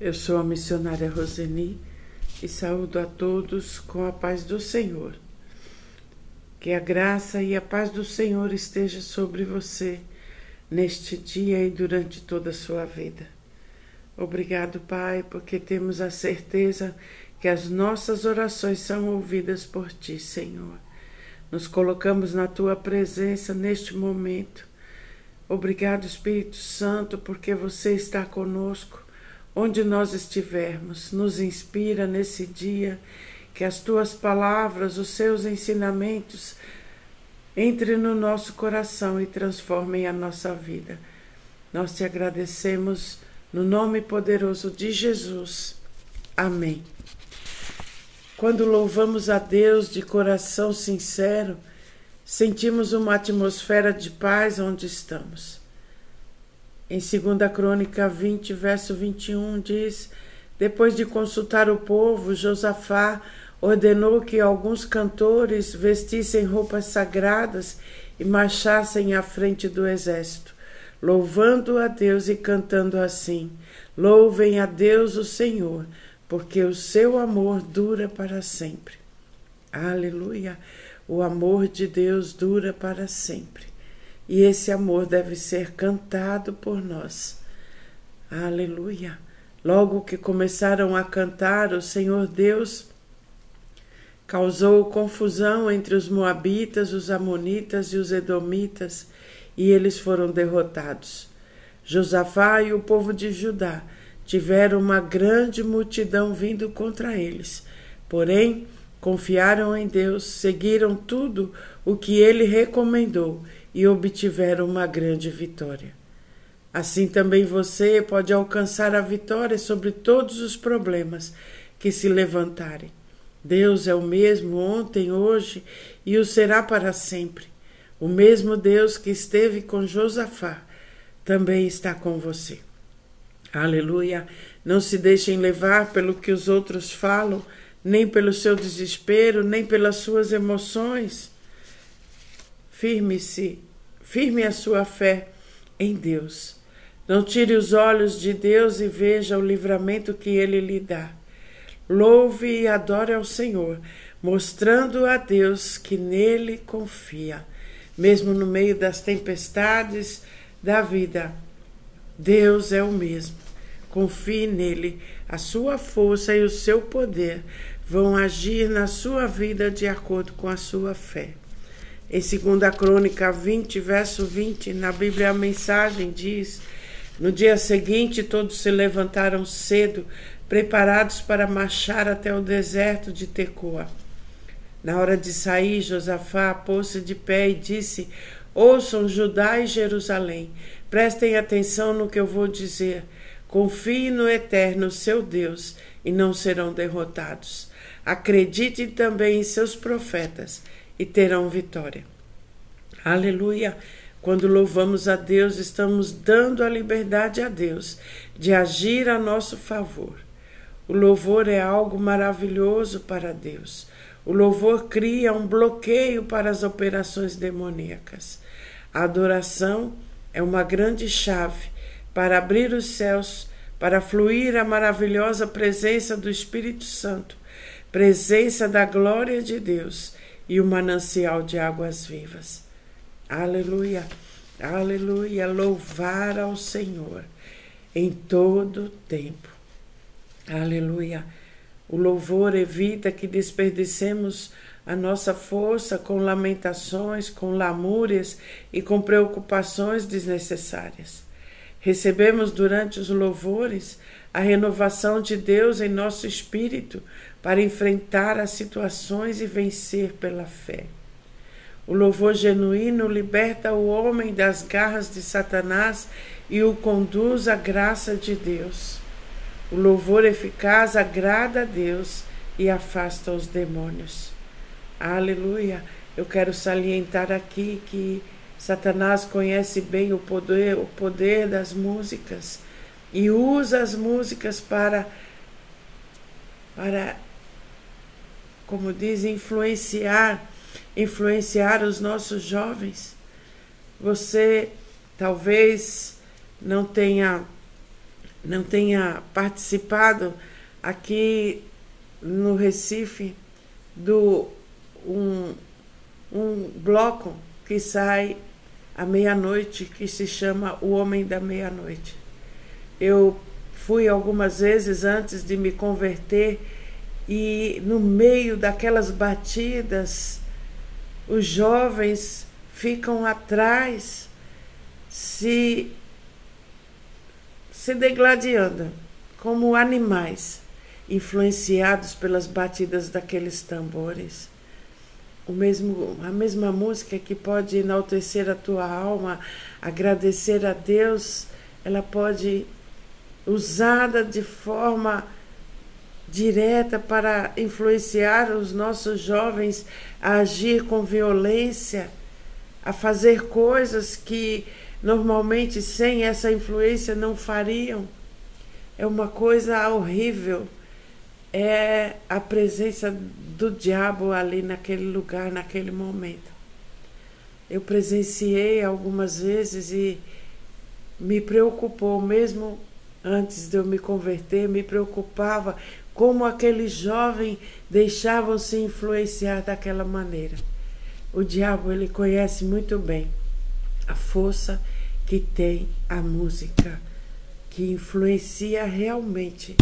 [0.00, 1.78] Eu sou a missionária Roseni
[2.42, 5.14] e saúdo a todos com a paz do Senhor.
[6.58, 10.00] Que a graça e a paz do Senhor esteja sobre você
[10.68, 13.28] neste dia e durante toda a sua vida.
[14.16, 16.96] Obrigado, Pai, porque temos a certeza
[17.40, 20.76] que as nossas orações são ouvidas por Ti, Senhor.
[21.52, 24.66] Nos colocamos na Tua presença neste momento.
[25.48, 29.03] Obrigado, Espírito Santo, porque você está conosco
[29.54, 31.12] onde nós estivermos.
[31.12, 32.98] Nos inspira nesse dia
[33.54, 36.56] que as tuas palavras, os seus ensinamentos
[37.56, 40.98] entre no nosso coração e transformem a nossa vida.
[41.72, 43.18] Nós te agradecemos
[43.52, 45.76] no nome poderoso de Jesus.
[46.36, 46.82] Amém.
[48.36, 51.56] Quando louvamos a Deus de coração sincero,
[52.24, 55.63] sentimos uma atmosfera de paz onde estamos.
[56.88, 60.10] Em 2 Crônica 20, verso 21, diz:
[60.58, 63.22] Depois de consultar o povo, Josafá
[63.58, 67.78] ordenou que alguns cantores vestissem roupas sagradas
[68.20, 70.54] e marchassem à frente do exército,
[71.02, 73.50] louvando a Deus e cantando assim:
[73.96, 75.86] Louvem a Deus o Senhor,
[76.28, 78.96] porque o seu amor dura para sempre.
[79.72, 80.58] Aleluia!
[81.08, 83.73] O amor de Deus dura para sempre
[84.28, 87.40] e esse amor deve ser cantado por nós.
[88.30, 89.18] Aleluia!
[89.64, 92.86] Logo que começaram a cantar, o Senhor Deus
[94.26, 99.06] causou confusão entre os Moabitas, os Amonitas e os Edomitas,
[99.56, 101.28] e eles foram derrotados.
[101.84, 103.82] Josafá e o povo de Judá
[104.24, 107.64] tiveram uma grande multidão vindo contra eles,
[108.08, 108.66] porém
[109.00, 111.52] confiaram em Deus, seguiram tudo
[111.84, 113.42] o que ele recomendou
[113.74, 115.92] e obtiveram uma grande vitória.
[116.72, 121.34] Assim também você pode alcançar a vitória sobre todos os problemas
[121.78, 122.90] que se levantarem.
[123.42, 125.62] Deus é o mesmo ontem, hoje
[126.06, 127.46] e o será para sempre.
[128.00, 130.62] O mesmo Deus que esteve com Josafá
[131.24, 132.58] também está com você.
[133.52, 134.26] Aleluia!
[134.64, 137.44] Não se deixem levar pelo que os outros falam,
[137.84, 141.30] nem pelo seu desespero, nem pelas suas emoções.
[142.84, 143.60] Firme-se,
[144.02, 145.28] firme a sua fé
[145.80, 146.56] em Deus.
[147.08, 151.10] Não tire os olhos de Deus e veja o livramento que ele lhe dá.
[151.88, 153.80] Louve e adore ao Senhor,
[154.22, 157.42] mostrando a Deus que nele confia,
[157.96, 160.20] mesmo no meio das tempestades
[160.62, 161.32] da vida.
[162.18, 163.36] Deus é o mesmo.
[163.88, 167.42] Confie nele, a sua força e o seu poder
[167.86, 171.30] vão agir na sua vida de acordo com a sua fé.
[172.10, 176.60] Em 2 Crônica 20, verso 20, na Bíblia a mensagem diz:
[177.18, 180.06] No dia seguinte todos se levantaram cedo,
[180.46, 183.88] preparados para marchar até o deserto de Tecoa.
[184.82, 188.10] Na hora de sair, Josafá pôs-se de pé e disse:
[188.54, 190.50] Ouçam Judá e Jerusalém,
[190.90, 193.02] prestem atenção no que eu vou dizer.
[193.48, 197.70] Confiem no Eterno, seu Deus, e não serão derrotados.
[198.04, 200.60] Acreditem também em seus profetas
[200.98, 202.04] e terão vitória.
[203.04, 203.76] Aleluia!
[204.24, 207.98] Quando louvamos a Deus, estamos dando a liberdade a Deus
[208.34, 210.14] de agir a nosso favor.
[210.88, 213.86] O louvor é algo maravilhoso para Deus.
[214.24, 218.40] O louvor cria um bloqueio para as operações demoníacas.
[218.92, 219.92] A adoração
[220.32, 221.68] é uma grande chave
[222.14, 227.36] para abrir os céus, para fluir a maravilhosa presença do Espírito Santo,
[227.92, 230.14] presença da glória de Deus
[230.48, 232.64] e o manancial de águas vivas.
[233.28, 234.06] Aleluia,
[234.60, 237.24] aleluia, louvar ao Senhor
[237.94, 239.48] em todo tempo.
[240.48, 241.24] Aleluia.
[241.88, 244.52] O louvor evita que desperdicemos
[244.86, 248.38] a nossa força com lamentações, com lamúrias
[248.72, 251.22] e com preocupações desnecessárias.
[251.80, 253.98] Recebemos durante os louvores
[254.32, 257.02] a renovação de Deus em nosso espírito
[257.44, 260.86] para enfrentar as situações e vencer pela fé.
[261.86, 266.08] O louvor genuíno liberta o homem das garras de Satanás
[266.48, 268.98] e o conduz à graça de Deus.
[269.70, 272.24] O louvor eficaz agrada a Deus
[272.58, 274.32] e afasta os demônios.
[274.98, 275.84] Aleluia!
[276.16, 278.22] Eu quero salientar aqui que
[278.56, 282.60] Satanás conhece bem o poder, o poder das músicas
[283.12, 285.06] e usa as músicas para
[286.74, 287.16] para
[288.74, 290.50] como diz, influenciar,
[290.96, 293.14] influenciar os nossos jovens.
[294.00, 294.70] Você
[295.16, 296.18] talvez
[296.60, 297.44] não tenha
[298.44, 300.34] não tenha participado
[300.82, 301.62] aqui
[302.20, 303.36] no Recife
[303.94, 304.48] do
[305.06, 305.54] um,
[306.32, 308.36] um bloco que sai
[308.92, 312.16] à meia-noite que se chama O Homem da Meia-Noite.
[313.00, 313.38] Eu
[313.72, 316.60] fui algumas vezes antes de me converter
[317.28, 320.40] e no meio daquelas batidas
[321.26, 324.28] os jovens ficam atrás
[325.08, 325.90] se
[327.72, 328.90] se degladiando
[329.38, 330.62] como animais
[331.08, 334.48] influenciados pelas batidas daqueles tambores.
[335.46, 339.38] O mesmo, a mesma música que pode enaltecer a tua alma,
[339.82, 341.46] agradecer a Deus,
[341.84, 342.64] ela pode
[343.46, 345.26] usada de forma
[346.34, 349.86] direta para influenciar os nossos jovens
[350.20, 352.10] a agir com violência,
[352.84, 354.66] a fazer coisas que
[355.00, 358.08] normalmente sem essa influência não fariam.
[358.98, 360.66] É uma coisa horrível.
[361.52, 363.16] É a presença
[363.56, 366.52] do diabo ali naquele lugar, naquele momento.
[367.70, 370.18] Eu presenciei algumas vezes e
[371.18, 372.80] me preocupou, mesmo
[373.22, 375.76] antes de eu me converter, me preocupava
[376.14, 377.58] como aquele jovem
[377.90, 380.56] deixavam se influenciar daquela maneira.
[381.32, 383.28] O diabo ele conhece muito bem
[384.06, 384.80] a força
[385.26, 387.00] que tem a música,
[387.68, 389.76] que influencia realmente,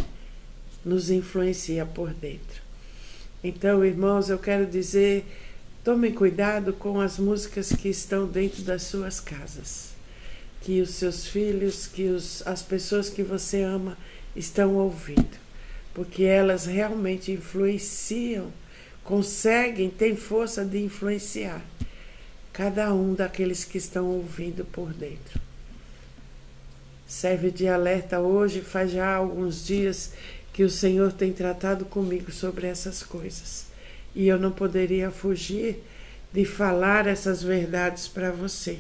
[0.83, 2.63] nos influencia por dentro.
[3.45, 5.27] Então, irmãos, eu quero dizer,
[5.85, 9.91] tomem cuidado com as músicas que estão dentro das suas casas.
[10.63, 13.99] Que os seus filhos, que os, as pessoas que você ama
[14.35, 15.43] estão ouvindo.
[15.95, 18.53] Porque elas realmente influenciam,
[19.05, 21.63] conseguem, têm força de influenciar
[22.53, 25.41] cada um daqueles que estão ouvindo por dentro.
[27.07, 30.13] Serve de alerta hoje, faz já alguns dias
[30.53, 33.67] que o Senhor tem tratado comigo sobre essas coisas.
[34.15, 35.83] E eu não poderia fugir
[36.33, 38.79] de falar essas verdades para você.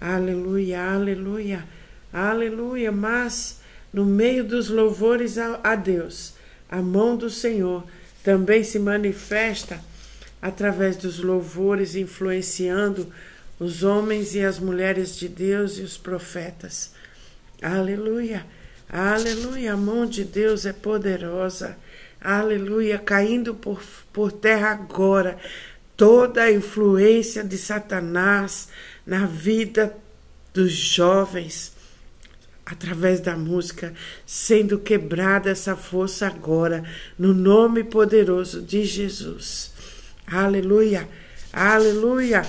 [0.00, 1.64] Aleluia, aleluia,
[2.12, 2.92] aleluia.
[2.92, 3.57] Mas
[3.92, 6.34] no meio dos louvores a, Deus,
[6.68, 7.84] a mão do Senhor
[8.22, 9.80] também se manifesta
[10.40, 13.12] através dos louvores, influenciando
[13.58, 16.92] os homens e as mulheres de Deus e os profetas.
[17.60, 18.46] Aleluia,
[18.88, 21.76] aleluia, a mão de Deus é poderosa.
[22.20, 23.80] Aleluia, caindo por,
[24.12, 25.38] por terra agora
[25.96, 28.68] toda a influência de Satanás
[29.06, 29.94] na vida
[30.52, 31.77] dos jovens
[32.70, 33.94] através da música,
[34.26, 36.84] sendo quebrada essa força agora,
[37.18, 39.72] no nome poderoso de Jesus.
[40.26, 41.08] Aleluia,
[41.50, 42.42] aleluia.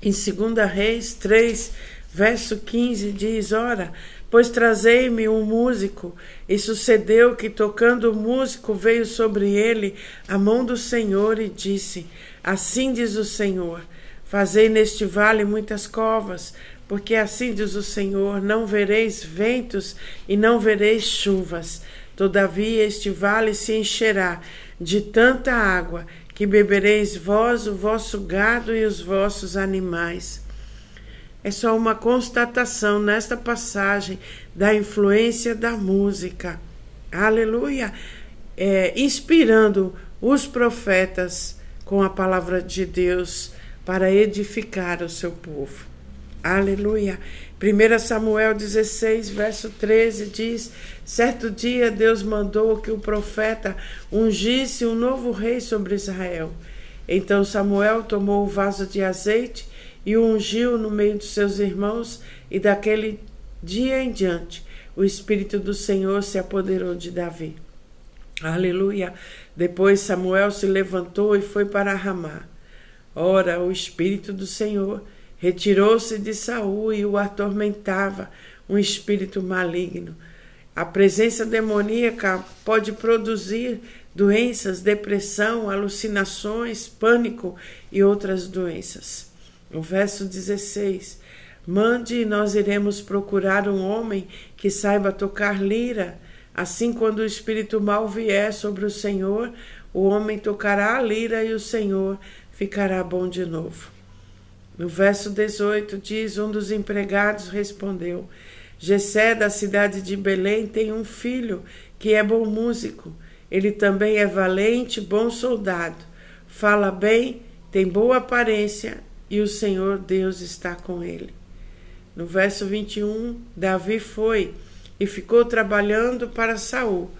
[0.00, 1.72] Em 2 Reis 3,
[2.10, 3.92] verso 15, diz: Ora,
[4.30, 6.16] pois trazei-me um músico.
[6.48, 9.94] E sucedeu que, tocando o músico, veio sobre ele
[10.26, 12.06] a mão do Senhor e disse:
[12.42, 13.82] Assim diz o Senhor:
[14.24, 16.54] Fazei neste vale muitas covas,
[16.88, 19.94] porque assim diz o Senhor: Não vereis ventos
[20.26, 21.82] e não vereis chuvas.
[22.16, 24.40] Todavia este vale se encherá
[24.80, 30.42] de tanta água que bebereis vós, o vosso gado e os vossos animais.
[31.44, 34.18] É só uma constatação nesta passagem
[34.54, 36.60] da influência da música.
[37.12, 37.92] Aleluia!
[38.56, 43.52] É, inspirando os profetas com a palavra de Deus
[43.84, 45.97] para edificar o seu povo.
[46.42, 47.18] Aleluia!
[47.60, 50.72] 1 Samuel 16, verso 13 diz:
[51.04, 53.76] Certo dia Deus mandou que o profeta
[54.10, 56.52] ungisse um novo rei sobre Israel.
[57.08, 59.66] Então Samuel tomou o vaso de azeite
[60.06, 63.18] e o ungiu no meio dos seus irmãos, e daquele
[63.60, 64.64] dia em diante
[64.94, 67.56] o Espírito do Senhor se apoderou de Davi.
[68.40, 69.12] Aleluia!
[69.56, 72.42] Depois Samuel se levantou e foi para Ramá.
[73.14, 75.02] Ora, o Espírito do Senhor
[75.38, 78.30] Retirou-se de Saul e o atormentava
[78.68, 80.16] um espírito maligno.
[80.74, 83.80] A presença demoníaca pode produzir
[84.14, 87.56] doenças, depressão, alucinações, pânico
[87.90, 89.30] e outras doenças.
[89.70, 91.20] No verso 16:
[91.66, 94.26] Mande e nós iremos procurar um homem
[94.56, 96.18] que saiba tocar lira.
[96.54, 99.52] Assim, quando o espírito mal vier sobre o Senhor,
[99.94, 102.18] o homem tocará a lira e o Senhor
[102.50, 103.97] ficará bom de novo.
[104.78, 108.28] No verso 18 diz: Um dos empregados respondeu:
[108.78, 111.64] Jessé, da cidade de Belém, tem um filho
[111.98, 113.12] que é bom músico.
[113.50, 116.04] Ele também é valente, bom soldado.
[116.46, 117.42] Fala bem,
[117.72, 121.34] tem boa aparência e o Senhor Deus está com ele.
[122.14, 124.54] No verso 21, Davi foi
[125.00, 127.10] e ficou trabalhando para Saul.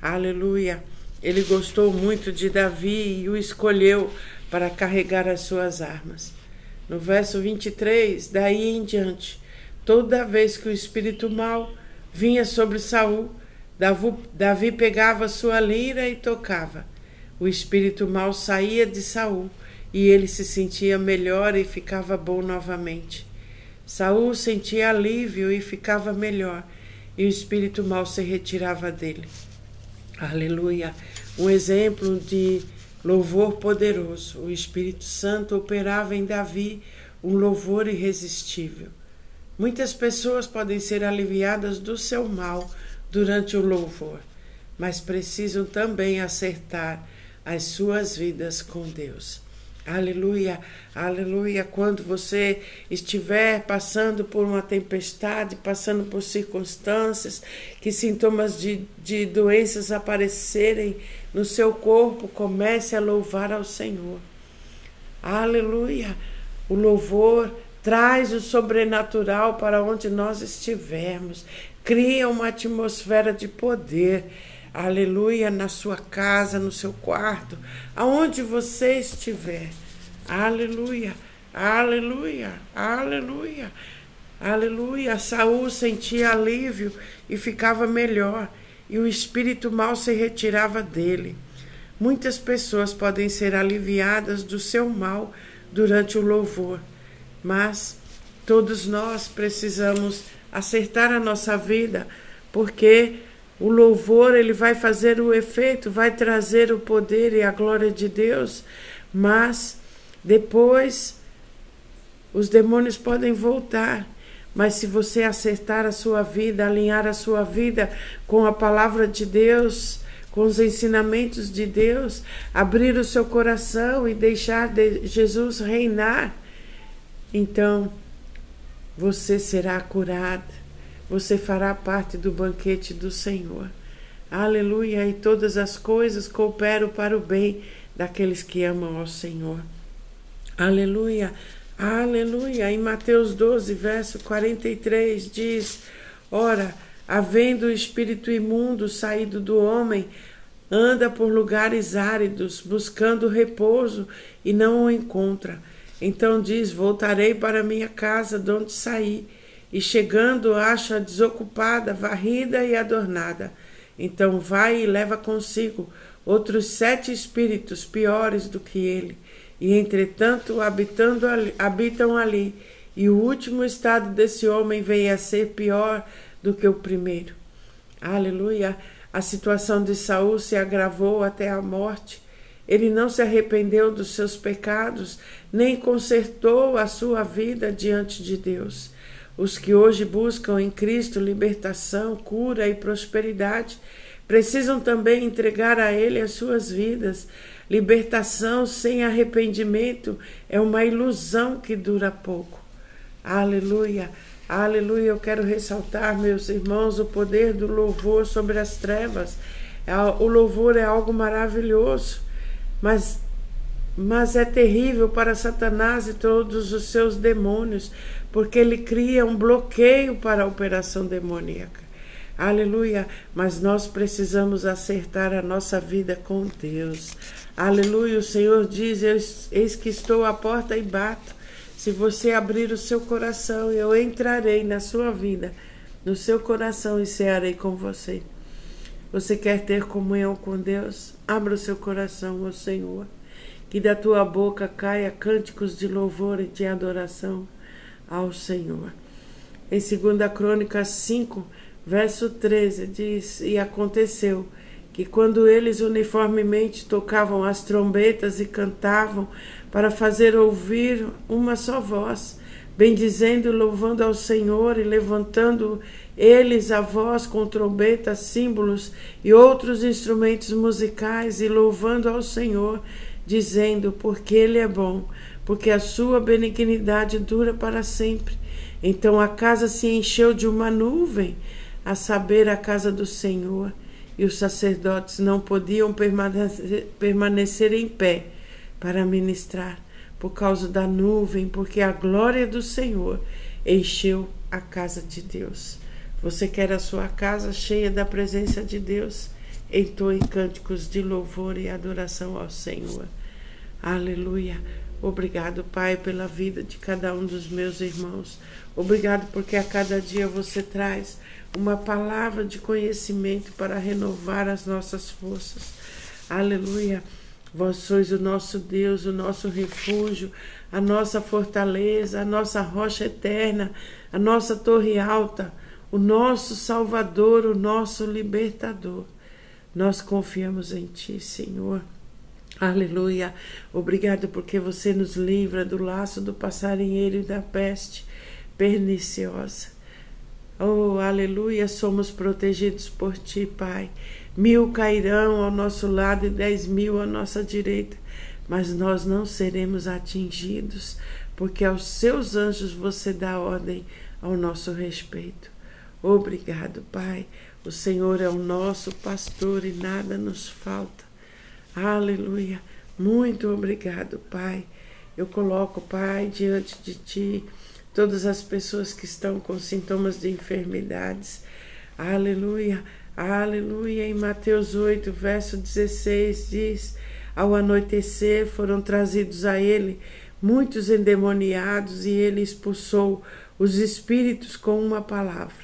[0.00, 0.82] Aleluia.
[1.22, 4.10] Ele gostou muito de Davi e o escolheu
[4.50, 6.32] para carregar as suas armas.
[6.88, 9.40] No verso 23, daí em diante,
[9.84, 11.72] toda vez que o espírito mau
[12.12, 13.30] vinha sobre Saul,
[14.34, 16.86] Davi pegava sua lira e tocava.
[17.40, 19.50] O espírito mau saía de Saul
[19.92, 23.26] e ele se sentia melhor e ficava bom novamente.
[23.86, 26.64] Saul sentia alívio e ficava melhor,
[27.18, 29.28] e o espírito mau se retirava dele.
[30.18, 30.94] Aleluia!
[31.38, 32.62] Um exemplo de
[33.04, 34.40] louvor poderoso.
[34.40, 36.82] O Espírito Santo operava em Davi
[37.22, 38.88] um louvor irresistível.
[39.58, 42.68] Muitas pessoas podem ser aliviadas do seu mal
[43.10, 44.20] durante o louvor,
[44.76, 47.06] mas precisam também acertar
[47.44, 49.43] as suas vidas com Deus.
[49.86, 50.60] Aleluia,
[50.94, 51.62] aleluia.
[51.62, 57.42] Quando você estiver passando por uma tempestade, passando por circunstâncias,
[57.82, 60.96] que sintomas de, de doenças aparecerem
[61.34, 64.18] no seu corpo, comece a louvar ao Senhor.
[65.22, 66.16] Aleluia.
[66.66, 67.50] O louvor
[67.82, 71.44] traz o sobrenatural para onde nós estivermos,
[71.84, 74.24] cria uma atmosfera de poder
[74.74, 77.56] aleluia, na sua casa, no seu quarto,
[77.94, 79.70] aonde você estiver.
[80.28, 81.14] Aleluia,
[81.54, 83.70] aleluia, aleluia,
[84.40, 85.18] aleluia.
[85.18, 86.92] Saul sentia alívio
[87.30, 88.50] e ficava melhor,
[88.90, 91.36] e o espírito mal se retirava dele.
[92.00, 95.32] Muitas pessoas podem ser aliviadas do seu mal
[95.70, 96.80] durante o louvor,
[97.42, 97.96] mas
[98.44, 102.06] todos nós precisamos acertar a nossa vida,
[102.52, 103.20] porque
[103.58, 108.08] o louvor ele vai fazer o efeito, vai trazer o poder e a glória de
[108.08, 108.64] Deus,
[109.12, 109.78] mas
[110.22, 111.16] depois
[112.32, 114.06] os demônios podem voltar.
[114.54, 117.90] Mas se você acertar a sua vida, alinhar a sua vida
[118.26, 124.14] com a palavra de Deus, com os ensinamentos de Deus, abrir o seu coração e
[124.14, 126.34] deixar de Jesus reinar,
[127.32, 127.92] então
[128.96, 130.63] você será curado
[131.14, 133.70] você fará parte do banquete do Senhor.
[134.28, 135.06] Aleluia!
[135.06, 137.62] E todas as coisas cooperam para o bem
[137.94, 139.60] daqueles que amam ao Senhor.
[140.58, 141.32] Aleluia!
[141.78, 142.68] Aleluia!
[142.68, 145.82] Em Mateus 12, verso 43 diz:
[146.32, 146.74] Ora,
[147.06, 150.08] havendo o espírito imundo saído do homem,
[150.68, 154.08] anda por lugares áridos, buscando repouso
[154.44, 155.62] e não o encontra.
[156.00, 159.28] Então diz: Voltarei para minha casa, de onde saí
[159.74, 163.52] e chegando acha desocupada, varrida e adornada.
[163.98, 165.92] Então vai e leva consigo
[166.24, 169.18] outros sete espíritos piores do que ele,
[169.60, 172.54] e entretanto habitando ali, habitam ali,
[172.96, 176.06] e o último estado desse homem veio a ser pior
[176.40, 177.34] do que o primeiro.
[178.00, 178.76] Aleluia!
[179.12, 182.22] A situação de Saul se agravou até a morte.
[182.68, 185.18] Ele não se arrependeu dos seus pecados,
[185.52, 188.93] nem consertou a sua vida diante de Deus.
[189.36, 193.78] Os que hoje buscam em Cristo libertação, cura e prosperidade
[194.26, 197.26] precisam também entregar a Ele as suas vidas.
[197.68, 202.60] Libertação sem arrependimento é uma ilusão que dura pouco.
[203.22, 204.10] Aleluia,
[204.48, 205.08] aleluia.
[205.08, 209.36] Eu quero ressaltar, meus irmãos, o poder do louvor sobre as trevas.
[209.86, 212.22] É o louvor é algo maravilhoso,
[212.80, 213.18] mas
[213.96, 217.92] mas é terrível para Satanás e todos os seus demônios,
[218.32, 221.84] porque ele cria um bloqueio para a operação demoníaca.
[222.36, 227.16] Aleluia, mas nós precisamos acertar a nossa vida com Deus.
[227.56, 231.34] Aleluia, o Senhor diz: Eis que estou à porta e bato.
[231.76, 235.52] Se você abrir o seu coração, eu entrarei na sua vida,
[236.04, 238.22] no seu coração e cearei com você.
[239.12, 241.14] Você quer ter comunhão com Deus?
[241.28, 243.06] Abra o seu coração ao Senhor.
[243.74, 247.44] Que da tua boca caia cânticos de louvor e de adoração
[248.08, 248.92] ao Senhor.
[249.68, 251.44] Em 2 Crônicas 5,
[251.84, 254.46] verso 13, diz: E aconteceu
[254.92, 259.26] que quando eles uniformemente tocavam as trombetas e cantavam
[259.72, 262.38] para fazer ouvir uma só voz,
[262.78, 265.80] bendizendo e louvando ao Senhor e levantando
[266.16, 268.92] eles a voz com trombetas, símbolos
[269.24, 272.80] e outros instrumentos musicais e louvando ao Senhor,
[273.26, 275.08] dizendo: Porque Ele é bom,
[275.44, 278.38] porque a sua benignidade dura para sempre.
[278.82, 281.36] Então a casa se encheu de uma nuvem,
[281.84, 283.72] a saber, a casa do Senhor,
[284.18, 288.26] e os sacerdotes não podiam permanecer, em pé
[288.78, 289.82] para ministrar
[290.18, 293.20] por causa da nuvem, porque a glória do Senhor
[293.66, 295.78] encheu a casa de Deus.
[296.22, 299.28] Você quer a sua casa cheia da presença de Deus?
[299.76, 303.06] Entoe cânticos de louvor e adoração ao Senhor.
[303.82, 304.60] Aleluia.
[305.02, 308.38] Obrigado, Pai, pela vida de cada um dos meus irmãos.
[308.76, 311.18] Obrigado porque a cada dia você traz
[311.58, 315.72] uma palavra de conhecimento para renovar as nossas forças.
[316.30, 317.02] Aleluia.
[317.52, 320.30] Vós sois o nosso Deus, o nosso refúgio,
[320.70, 323.72] a nossa fortaleza, a nossa rocha eterna,
[324.12, 325.52] a nossa torre alta,
[325.90, 329.04] o nosso Salvador, o nosso libertador.
[329.74, 331.82] Nós confiamos em Ti, Senhor.
[332.60, 333.34] Aleluia.
[333.72, 338.06] Obrigado porque você nos livra do laço do passarinheiro e da peste
[338.56, 339.74] perniciosa.
[340.58, 343.90] Oh, aleluia, somos protegidos por ti, Pai.
[344.36, 347.96] Mil cairão ao nosso lado e dez mil à nossa direita,
[348.48, 350.96] mas nós não seremos atingidos,
[351.34, 353.84] porque aos seus anjos você dá ordem
[354.22, 355.50] ao nosso respeito.
[356.00, 357.26] Obrigado, Pai.
[357.66, 361.02] O Senhor é o nosso pastor e nada nos falta.
[361.74, 362.60] Aleluia.
[362.98, 364.66] Muito obrigado, Pai.
[365.16, 367.44] Eu coloco, Pai, diante de Ti
[367.94, 371.44] todas as pessoas que estão com sintomas de enfermidades.
[371.96, 372.84] Aleluia.
[373.16, 374.06] Aleluia.
[374.06, 376.98] Em Mateus 8, verso 16 diz:
[377.34, 379.98] Ao anoitecer foram trazidos a ele
[380.42, 383.22] muitos endemoniados e ele expulsou
[383.58, 385.63] os espíritos com uma palavra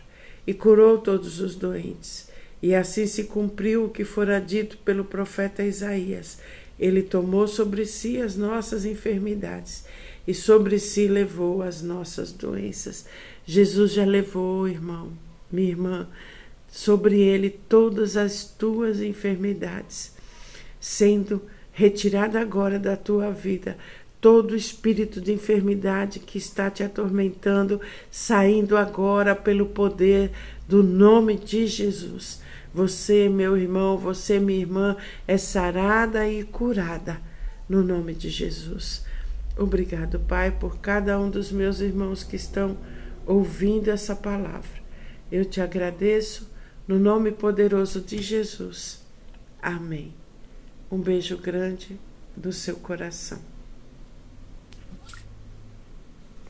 [0.50, 2.28] e curou todos os doentes.
[2.61, 6.38] E assim se cumpriu o que fora dito pelo profeta Isaías.
[6.76, 9.85] Ele tomou sobre si as nossas enfermidades
[10.26, 13.07] e sobre si levou as nossas doenças.
[13.47, 15.12] Jesus já levou, irmão,
[15.52, 16.09] minha irmã,
[16.69, 20.14] sobre ele todas as tuas enfermidades,
[20.80, 21.40] sendo
[21.71, 23.78] retirada agora da tua vida
[24.21, 30.31] todo espírito de enfermidade que está te atormentando, saindo agora pelo poder
[30.69, 32.41] do nome de Jesus.
[32.73, 37.21] Você, meu irmão, você, minha irmã, é sarada e curada
[37.69, 39.04] no nome de Jesus.
[39.56, 42.76] Obrigado, Pai, por cada um dos meus irmãos que estão
[43.26, 44.80] ouvindo essa palavra.
[45.30, 46.50] Eu te agradeço
[46.87, 49.02] no nome poderoso de Jesus.
[49.61, 50.13] Amém.
[50.91, 51.99] Um beijo grande
[52.37, 53.50] do seu coração.